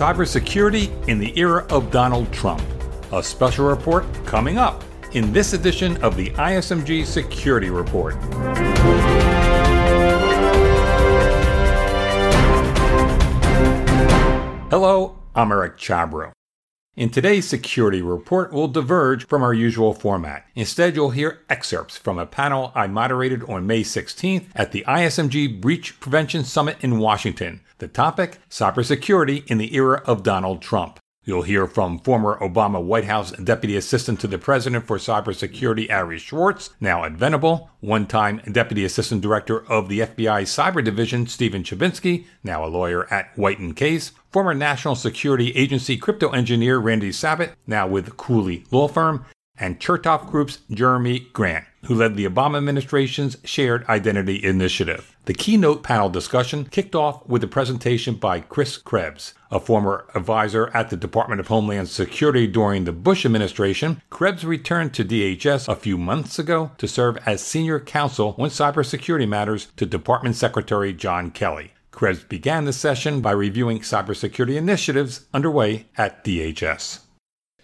[0.00, 2.62] Cybersecurity in the Era of Donald Trump.
[3.12, 8.14] A special report coming up in this edition of the ISMG Security Report.
[14.70, 16.32] Hello, I'm Eric Chabrow.
[17.00, 20.44] In today's security report, we'll diverge from our usual format.
[20.54, 25.62] Instead, you'll hear excerpts from a panel I moderated on May 16th at the ISMG
[25.62, 27.62] Breach Prevention Summit in Washington.
[27.78, 30.98] The topic Cybersecurity in the Era of Donald Trump.
[31.24, 36.18] You'll hear from former Obama White House Deputy Assistant to the President for Cybersecurity Ari
[36.18, 41.62] Schwartz, now at Venable, one time Deputy Assistant Director of the FBI Cyber Division Steven
[41.62, 47.52] Chabinsky, now a lawyer at White Case, former National Security Agency crypto engineer Randy Sabett,
[47.66, 49.24] now with Cooley Law Firm,
[49.60, 55.16] and Chertoff Group's Jeremy Grant, who led the Obama administration's Shared Identity Initiative.
[55.26, 60.70] The keynote panel discussion kicked off with a presentation by Chris Krebs, a former advisor
[60.72, 64.00] at the Department of Homeland Security during the Bush administration.
[64.08, 69.28] Krebs returned to DHS a few months ago to serve as senior counsel on cybersecurity
[69.28, 71.72] matters to Department Secretary John Kelly.
[71.90, 77.00] Krebs began the session by reviewing cybersecurity initiatives underway at DHS.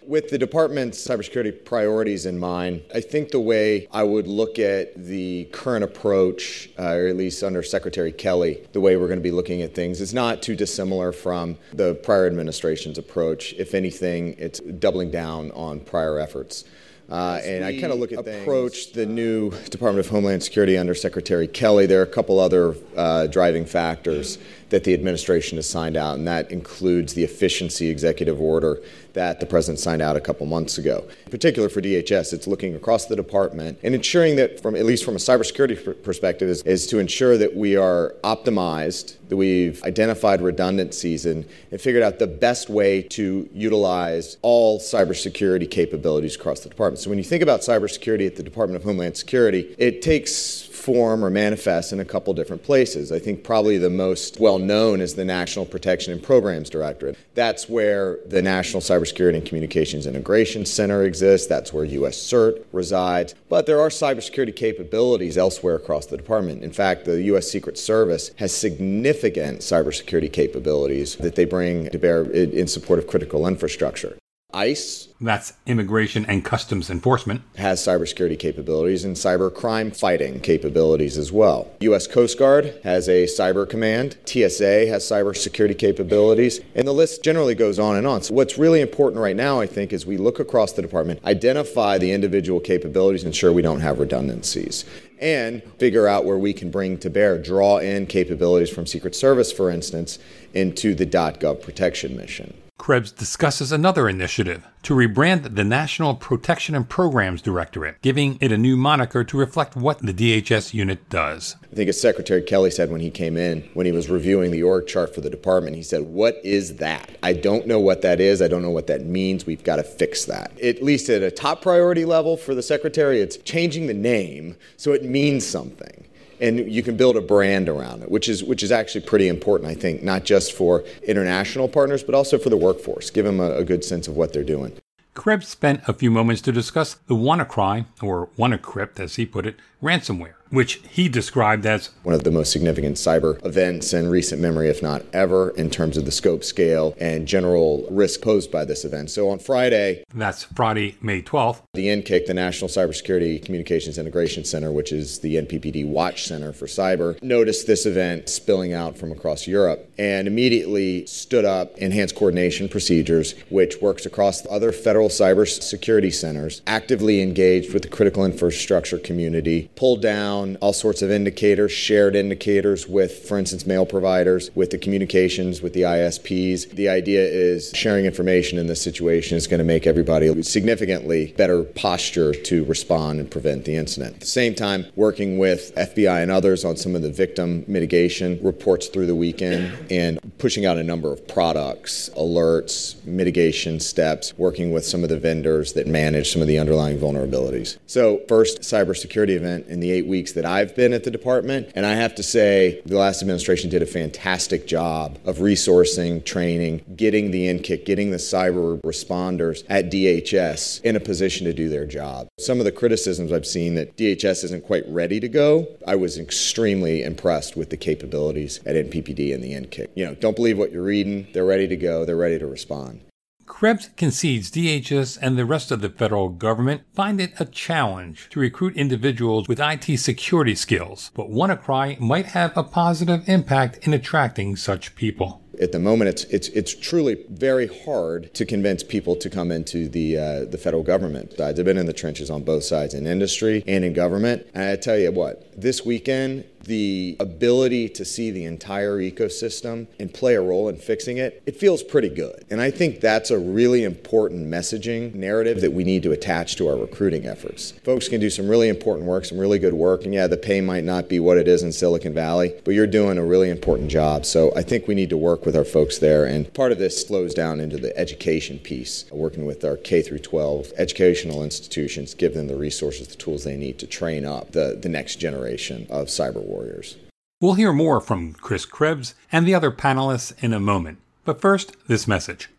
[0.05, 4.95] With the department's cybersecurity priorities in mind, I think the way I would look at
[4.95, 9.23] the current approach, uh, or at least under Secretary Kelly, the way we're going to
[9.23, 13.53] be looking at things is not too dissimilar from the prior administration's approach.
[13.53, 16.63] If anything, it's doubling down on prior efforts.
[17.09, 20.77] Uh, and I kind of look at the approach the new Department of Homeland Security
[20.77, 21.85] under Secretary Kelly.
[21.85, 24.37] There are a couple other uh, driving factors
[24.69, 28.81] that the administration has signed out, and that includes the efficiency executive order
[29.17, 31.03] that the president signed out a couple months ago.
[31.25, 35.03] In particular for DHS, it's looking across the department and ensuring that, from at least
[35.03, 40.39] from a cybersecurity perspective, is, is to ensure that we are optimized, that we've identified
[40.39, 46.69] redundancies and, and figured out the best way to utilize all cybersecurity capabilities across the
[46.69, 46.99] department.
[46.99, 51.21] So when you think about cybersecurity at the Department of Homeland Security, it takes form
[51.21, 53.11] or manifest in a couple different places.
[53.11, 57.17] I think probably the most well known is the National Protection and Programs Directorate.
[57.35, 61.45] That's where the National Cybersecurity and Communications Integration Center exists.
[61.45, 63.35] That's where US CERT resides.
[63.49, 66.63] But there are cybersecurity capabilities elsewhere across the department.
[66.63, 72.23] In fact, the US Secret Service has significant cybersecurity capabilities that they bring to bear
[72.23, 74.17] in support of critical infrastructure.
[74.57, 75.09] ICE.
[75.21, 77.41] That's Immigration and Customs Enforcement.
[77.57, 81.71] Has cybersecurity capabilities and cyber crime fighting capabilities as well.
[81.81, 82.07] U.S.
[82.07, 84.17] Coast Guard has a cyber command.
[84.25, 86.59] TSA has cybersecurity capabilities.
[86.75, 88.23] And the list generally goes on and on.
[88.23, 91.99] So, what's really important right now, I think, is we look across the department, identify
[91.99, 94.85] the individual capabilities, ensure we don't have redundancies
[95.19, 99.51] and figure out where we can bring to bear, draw in capabilities from Secret Service,
[99.51, 100.19] for instance,
[100.53, 102.53] into the .gov protection mission.
[102.77, 108.57] Krebs discusses another initiative to rebrand the National Protection and Programs Directorate, giving it a
[108.57, 111.55] new moniker to reflect what the DHS unit does.
[111.71, 114.63] I think as Secretary Kelly said when he came in, when he was reviewing the
[114.63, 117.17] org chart for the department, he said, What is that?
[117.23, 118.41] I don't know what that is.
[118.41, 119.45] I don't know what that means.
[119.45, 120.57] We've got to fix that.
[120.61, 124.93] At least at a top priority level for the Secretary, it's changing the name so
[124.93, 125.96] it means something
[126.39, 129.69] and you can build a brand around it, which is which is actually pretty important,
[129.69, 133.09] I think, not just for international partners, but also for the workforce.
[133.09, 134.73] Give them a, a good sense of what they're doing.
[135.13, 139.55] Krebs spent a few moments to discuss the WannaCry, or WannaCrypt as he put it,
[139.81, 144.69] ransomware which he described as one of the most significant cyber events in recent memory,
[144.69, 148.85] if not ever, in terms of the scope, scale, and general risk posed by this
[148.85, 149.09] event.
[149.09, 154.71] So on Friday, that's Friday, May 12th, the NCCIC, the National Cybersecurity Communications Integration Center,
[154.71, 159.47] which is the NPPD Watch Center for Cyber, noticed this event spilling out from across
[159.47, 166.61] Europe and immediately stood up enhanced coordination procedures, which works across other federal cybersecurity centers,
[166.67, 169.69] actively engaged with the critical infrastructure community,
[170.01, 174.77] down down all sorts of indicators, shared indicators with, for instance, mail providers, with the
[174.77, 176.69] communications, with the ISPs.
[176.71, 181.63] The idea is sharing information in this situation is going to make everybody significantly better
[181.63, 184.15] posture to respond and prevent the incident.
[184.15, 188.39] At the same time, working with FBI and others on some of the victim mitigation
[188.41, 194.71] reports through the weekend and pushing out a number of products, alerts, mitigation steps, working
[194.71, 197.77] with some of the vendors that manage some of the underlying vulnerabilities.
[197.87, 201.71] So, first cybersecurity event in the eight weeks that I've been at the department.
[201.75, 206.83] And I have to say, the last administration did a fantastic job of resourcing, training,
[206.95, 211.85] getting the NCCIC, getting the cyber responders at DHS in a position to do their
[211.85, 212.27] job.
[212.39, 216.17] Some of the criticisms I've seen that DHS isn't quite ready to go, I was
[216.17, 219.89] extremely impressed with the capabilities at NPPD and the NCCIC.
[219.95, 221.27] You know, don't believe what you're reading.
[221.33, 222.05] They're ready to go.
[222.05, 223.01] They're ready to respond.
[223.47, 228.39] Krebs concedes DHS and the rest of the federal government find it a challenge to
[228.39, 234.57] recruit individuals with IT security skills, but WannaCry might have a positive impact in attracting
[234.57, 239.29] such people at the moment, it's it's it's truly very hard to convince people to
[239.29, 241.39] come into the uh, the federal government.
[241.39, 244.47] I've been in the trenches on both sides, in industry and in government.
[244.53, 250.13] And I tell you what, this weekend the ability to see the entire ecosystem and
[250.13, 252.45] play a role in fixing it, it feels pretty good.
[252.49, 256.67] And I think that's a really important messaging narrative that we need to attach to
[256.67, 257.71] our recruiting efforts.
[257.83, 260.61] Folks can do some really important work, some really good work, and yeah, the pay
[260.61, 263.89] might not be what it is in Silicon Valley, but you're doing a really important
[263.89, 264.25] job.
[264.25, 266.25] So I think we need to work with our folks there.
[266.25, 270.19] And part of this flows down into the education piece, working with our K through
[270.19, 274.77] 12 educational institutions, give them the resources, the tools they need to train up the,
[274.79, 276.97] the next generation of cyber warriors.
[277.39, 280.97] We'll hear more from Chris Krebs and the other panelists in a moment.
[281.23, 282.49] But first, this message.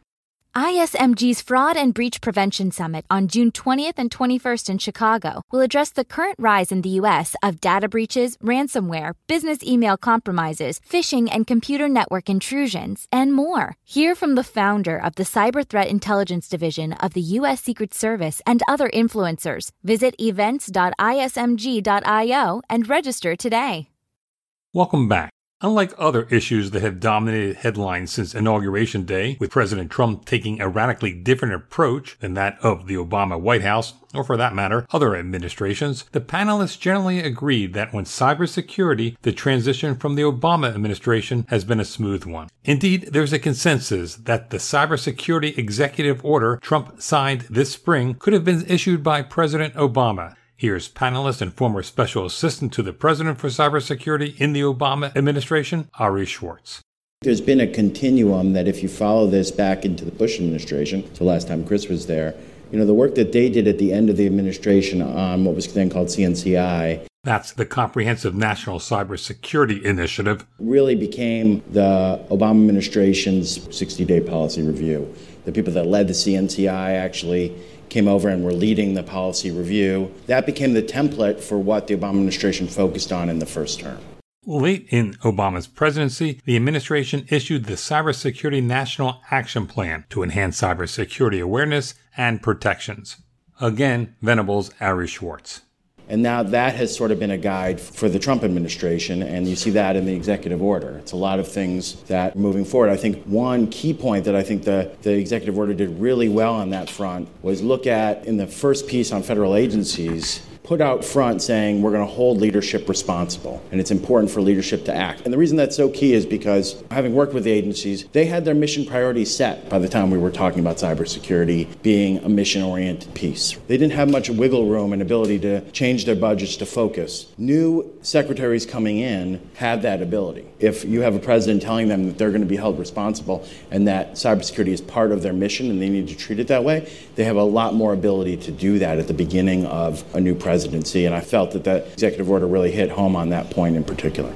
[0.59, 5.91] ISMG's Fraud and Breach Prevention Summit on June 20th and 21st in Chicago will address
[5.91, 7.37] the current rise in the U.S.
[7.45, 13.77] of data breaches, ransomware, business email compromises, phishing and computer network intrusions, and more.
[13.85, 17.63] Hear from the founder of the Cyber Threat Intelligence Division of the U.S.
[17.63, 19.71] Secret Service and other influencers.
[19.85, 23.91] Visit events.ismg.io and register today.
[24.75, 25.31] Welcome back.
[25.61, 30.69] Unlike other issues that have dominated headlines since Inauguration Day, with President Trump taking a
[30.69, 35.17] radically different approach than that of the Obama White House, or for that matter, other
[35.17, 41.65] administrations, the panelists generally agreed that on cybersecurity, the transition from the Obama administration has
[41.65, 42.49] been a smooth one.
[42.63, 48.45] Indeed, there's a consensus that the cybersecurity executive order Trump signed this spring could have
[48.45, 50.37] been issued by President Obama.
[50.61, 55.89] Here's panelist and former special assistant to the president for cybersecurity in the Obama administration,
[56.01, 56.81] Ari Schwartz.
[57.21, 61.25] There's been a continuum that if you follow this back into the Bush administration, so
[61.25, 62.35] last time Chris was there,
[62.73, 65.55] you know, the work that they did at the end of the administration on what
[65.55, 67.07] was then called CNCI.
[67.23, 70.45] That's the Comprehensive National Cybersecurity Initiative.
[70.59, 75.15] Really became the Obama administration's 60 day policy review.
[75.45, 77.57] The people that led the CNCI actually
[77.91, 80.13] came over and were leading the policy review.
[80.27, 83.99] That became the template for what the Obama administration focused on in the first term.
[84.47, 91.43] Late in Obama's presidency, the administration issued the Cybersecurity National Action Plan to enhance cybersecurity
[91.43, 93.19] awareness and protections.
[93.61, 95.63] Again, Venable's Ari Schwartz.
[96.09, 99.57] And now that has sort of been a guide for the Trump administration, and you
[99.57, 100.97] see that in the executive order.
[100.99, 102.89] It's a lot of things that moving forward.
[102.89, 106.55] I think one key point that I think the, the executive order did really well
[106.55, 111.05] on that front was look at in the first piece on federal agencies put out
[111.05, 115.23] front saying we're going to hold leadership responsible and it's important for leadership to act.
[115.23, 118.45] And the reason that's so key is because having worked with the agencies, they had
[118.45, 122.63] their mission priorities set by the time we were talking about cybersecurity being a mission
[122.63, 123.53] oriented piece.
[123.67, 127.33] They didn't have much wiggle room and ability to change their budgets to focus.
[127.39, 130.47] New secretaries coming in have that ability.
[130.59, 133.87] If you have a president telling them that they're going to be held responsible and
[133.89, 136.91] that cybersecurity is part of their mission and they need to treat it that way,
[137.15, 140.35] they have a lot more ability to do that at the beginning of a new
[140.49, 143.85] presidency, and I felt that that executive order really hit home on that point in
[143.85, 144.33] particular.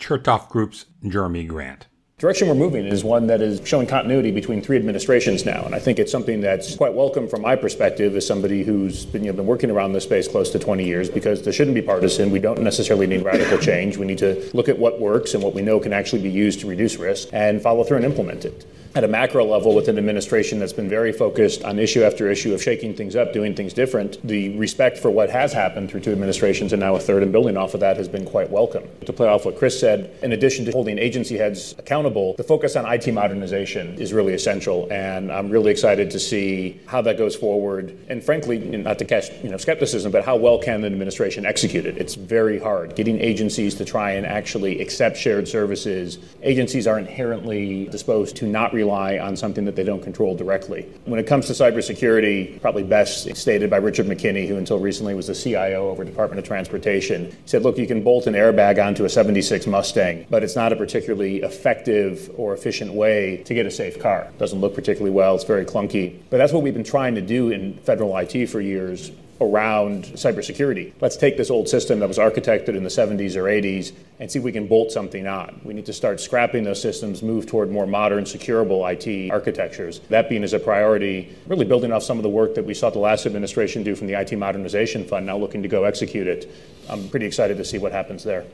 [0.00, 1.88] Chertoff Group's Jeremy Grant
[2.18, 5.62] direction we're moving is one that is showing continuity between three administrations now.
[5.66, 9.22] And I think it's something that's quite welcome from my perspective as somebody who's been,
[9.22, 11.82] you know, been working around this space close to 20 years because there shouldn't be
[11.82, 12.30] partisan.
[12.30, 13.98] We don't necessarily need radical change.
[13.98, 16.60] We need to look at what works and what we know can actually be used
[16.60, 18.64] to reduce risk and follow through and implement it
[18.96, 22.54] at a macro level with an administration that's been very focused on issue after issue
[22.54, 26.12] of shaking things up, doing things different, the respect for what has happened through two
[26.12, 28.82] administrations and now a third and building off of that has been quite welcome.
[29.04, 32.74] To play off what Chris said, in addition to holding agency heads accountable, the focus
[32.74, 37.36] on IT modernization is really essential, and I'm really excited to see how that goes
[37.36, 37.98] forward.
[38.08, 41.84] And frankly, not to catch you know skepticism, but how well can the administration execute
[41.84, 41.98] it?
[41.98, 46.18] It's very hard getting agencies to try and actually accept shared services.
[46.42, 50.82] Agencies are inherently disposed to not rely on something that they don't control directly.
[51.04, 55.26] When it comes to cybersecurity, probably best stated by Richard McKinney, who until recently was
[55.26, 58.84] the CIO over the Department of Transportation, he said, look, you can bolt an airbag
[58.84, 63.66] onto a 76 Mustang, but it's not a particularly effective or efficient way to get
[63.66, 64.22] a safe car.
[64.22, 66.20] It doesn't look particularly well, it's very clunky.
[66.30, 70.92] But that's what we've been trying to do in federal IT for years around cybersecurity.
[71.00, 74.38] Let's take this old system that was architected in the 70s or 80s and see
[74.38, 75.60] if we can bolt something on.
[75.64, 80.00] We need to start scrapping those systems, move toward more modern, securable IT architectures.
[80.08, 82.90] That being as a priority, really building off some of the work that we saw
[82.90, 86.50] the last administration do from the IT Modernization Fund, now looking to go execute it.
[86.88, 88.44] I'm pretty excited to see what happens there.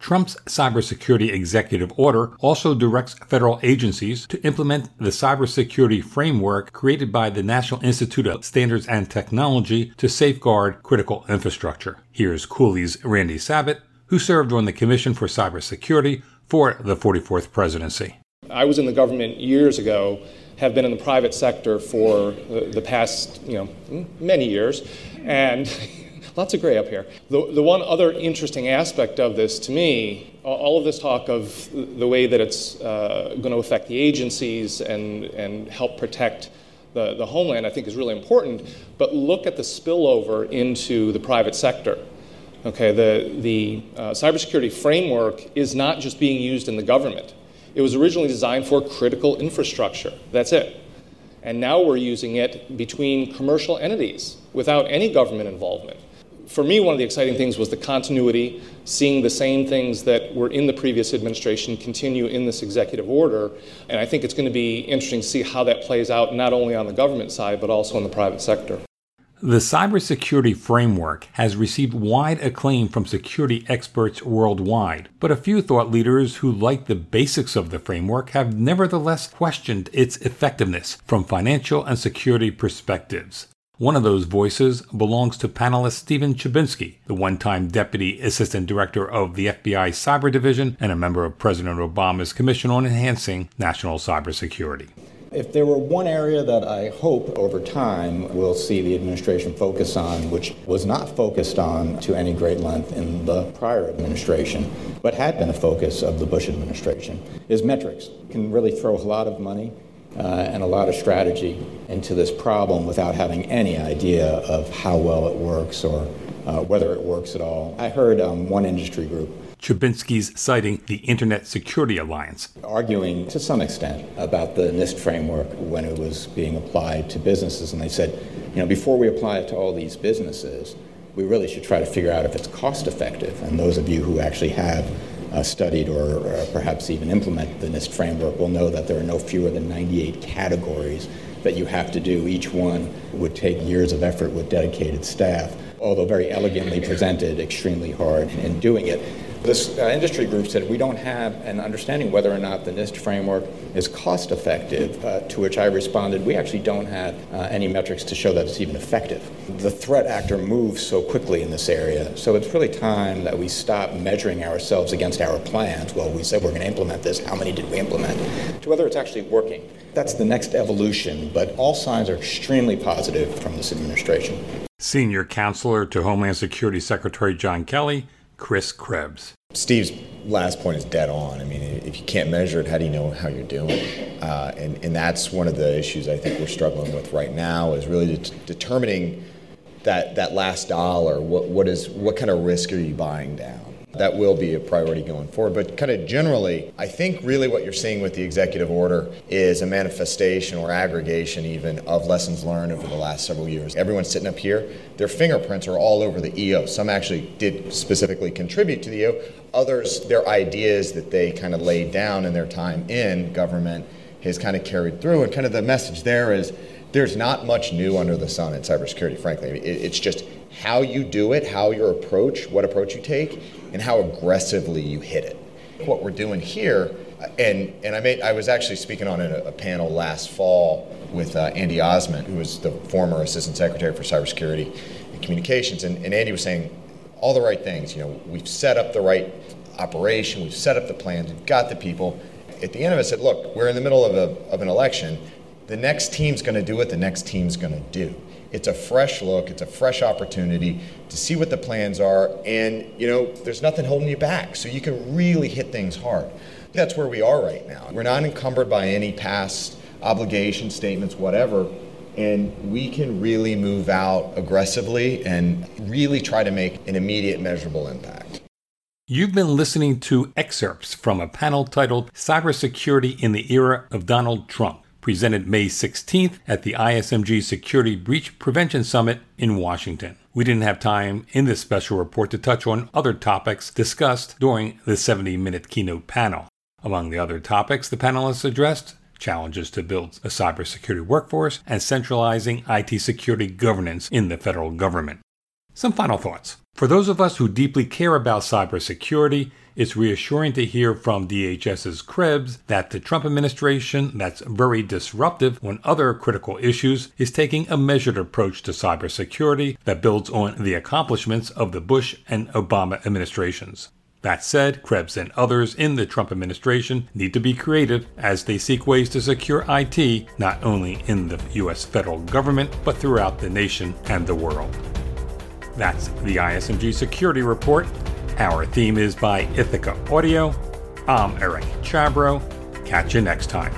[0.00, 7.28] Trump's cybersecurity executive order also directs federal agencies to implement the cybersecurity framework created by
[7.28, 11.98] the National Institute of Standards and Technology to safeguard critical infrastructure.
[12.10, 18.16] Here's Cooley's Randy Sabett, who served on the Commission for Cybersecurity for the 44th presidency.
[18.48, 20.18] I was in the government years ago,
[20.56, 24.82] have been in the private sector for the past, you know, many years,
[25.24, 25.66] and
[26.36, 27.06] lots of gray up here.
[27.28, 31.68] The, the one other interesting aspect of this to me, all of this talk of
[31.98, 36.50] the way that it's uh, going to affect the agencies and, and help protect
[36.94, 38.62] the, the homeland, I think is really important.
[38.98, 41.98] But look at the spillover into the private sector.
[42.66, 47.34] Okay, the, the uh, cybersecurity framework is not just being used in the government.
[47.74, 50.12] It was originally designed for critical infrastructure.
[50.32, 50.76] That's it.
[51.42, 55.98] And now we're using it between commercial entities without any government involvement
[56.50, 60.34] for me, one of the exciting things was the continuity, seeing the same things that
[60.34, 63.52] were in the previous administration continue in this executive order.
[63.88, 66.52] And I think it's going to be interesting to see how that plays out, not
[66.52, 68.80] only on the government side, but also in the private sector.
[69.40, 75.90] The cybersecurity framework has received wide acclaim from security experts worldwide, but a few thought
[75.90, 81.84] leaders who like the basics of the framework have nevertheless questioned its effectiveness from financial
[81.84, 83.46] and security perspectives.
[83.80, 89.10] One of those voices belongs to panelist Steven Chabinsky, the one time Deputy Assistant Director
[89.10, 93.96] of the FBI Cyber Division and a member of President Obama's Commission on Enhancing National
[93.96, 94.90] Cybersecurity.
[95.32, 99.96] If there were one area that I hope over time we'll see the administration focus
[99.96, 104.70] on, which was not focused on to any great length in the prior administration,
[105.00, 108.10] but had been a focus of the Bush administration, is metrics.
[108.28, 109.72] Can really throw a lot of money
[110.16, 114.96] uh, and a lot of strategy into this problem without having any idea of how
[114.96, 116.06] well it works or
[116.46, 117.76] uh, whether it works at all.
[117.78, 119.28] I heard um, one industry group.
[119.60, 122.48] Chabinsky's citing the Internet Security Alliance.
[122.64, 127.72] Arguing to some extent about the NIST framework when it was being applied to businesses.
[127.74, 128.18] And they said,
[128.54, 130.76] you know, before we apply it to all these businesses,
[131.14, 133.42] we really should try to figure out if it's cost effective.
[133.42, 134.90] And those of you who actually have
[135.32, 139.04] uh, studied or, or, perhaps even implemented the NIST framework will know that there are
[139.04, 141.08] no fewer than 98 categories
[141.42, 142.26] that you have to do.
[142.26, 147.92] Each one would take years of effort with dedicated staff, although very elegantly presented, extremely
[147.92, 149.00] hard in doing it.
[149.42, 152.98] This uh, industry group said we don't have an understanding whether or not the NIST
[152.98, 153.44] framework
[153.74, 158.04] is cost effective, uh, to which I responded, we actually don't have uh, any metrics
[158.04, 159.22] to show that it's even effective.
[159.62, 163.48] The threat actor moves so quickly in this area, so it's really time that we
[163.48, 165.94] stop measuring ourselves against our plans.
[165.94, 168.62] Well, we said we're going to implement this, how many did we implement?
[168.62, 169.66] To whether it's actually working.
[169.94, 174.44] That's the next evolution, but all signs are extremely positive from this administration.
[174.78, 178.06] Senior Counselor to Homeland Security Secretary John Kelly
[178.40, 179.34] Chris Krebs.
[179.52, 179.92] Steve's
[180.24, 181.40] last point is dead on.
[181.40, 183.78] I mean, if you can't measure it, how do you know how you're doing?
[184.22, 187.74] Uh, and, and that's one of the issues I think we're struggling with right now
[187.74, 189.24] is really det- determining
[189.82, 191.20] that, that last dollar.
[191.20, 193.59] What, what, is, what kind of risk are you buying down?
[193.92, 195.54] That will be a priority going forward.
[195.54, 199.62] But kind of generally, I think really what you're seeing with the executive order is
[199.62, 203.74] a manifestation or aggregation even of lessons learned over the last several years.
[203.74, 206.66] Everyone sitting up here, their fingerprints are all over the EO.
[206.66, 209.22] Some actually did specifically contribute to the EO.
[209.54, 213.84] Others, their ideas that they kind of laid down in their time in government
[214.22, 215.24] has kind of carried through.
[215.24, 216.52] And kind of the message there is
[216.92, 219.48] there's not much new under the sun in cybersecurity, frankly.
[219.60, 220.24] It's just
[220.60, 223.40] how you do it, how your approach, what approach you take,
[223.72, 225.36] and how aggressively you hit it.
[225.86, 226.94] What we're doing here,
[227.38, 231.34] and, and I, made, I was actually speaking on a, a panel last fall with
[231.34, 234.76] uh, Andy Ozment, who was the former Assistant Secretary for Cybersecurity
[235.12, 236.76] and Communications, and, and Andy was saying
[237.20, 237.96] all the right things.
[237.96, 239.32] You know, we've set up the right
[239.78, 242.20] operation, we've set up the plans, we've got the people.
[242.62, 244.68] At the end of it, said, look, we're in the middle of, a, of an
[244.68, 245.18] election.
[245.68, 248.14] The next team's going to do what the next team's going to do.
[248.52, 252.84] It's a fresh look, it's a fresh opportunity to see what the plans are, and
[252.98, 256.28] you know, there's nothing holding you back, so you can really hit things hard.
[256.72, 257.88] That's where we are right now.
[257.92, 261.68] We're not encumbered by any past obligation statements, whatever,
[262.16, 267.88] and we can really move out aggressively and really try to make an immediate measurable
[267.88, 268.40] impact.
[269.06, 274.48] You've been listening to excerpts from a panel titled Cybersecurity in the Era of Donald
[274.48, 280.16] Trump presented May 16th at the ISMG Security Breach Prevention Summit in Washington.
[280.32, 284.78] We didn't have time in this special report to touch on other topics discussed during
[284.84, 286.48] the 70 minute keynote panel.
[286.82, 292.64] Among the other topics the panelists addressed challenges to build a cybersecurity workforce and centralizing
[292.68, 295.20] IT security governance in the federal government.
[295.80, 296.58] Some final thoughts.
[296.74, 302.02] For those of us who deeply care about cybersecurity, it's reassuring to hear from DHS's
[302.02, 307.78] Krebs that the Trump administration, that's very disruptive on other critical issues, is taking a
[307.78, 313.88] measured approach to cybersecurity that builds on the accomplishments of the Bush and Obama administrations.
[314.20, 318.58] That said, Krebs and others in the Trump administration need to be creative as they
[318.58, 321.86] seek ways to secure IT not only in the U.S.
[321.86, 324.76] federal government, but throughout the nation and the world.
[325.80, 327.86] That's the ISMG Security Report.
[328.36, 330.54] Our theme is by Ithaca Audio.
[331.08, 332.42] I'm Eric Chabrow.
[332.84, 333.72] Catch you next time.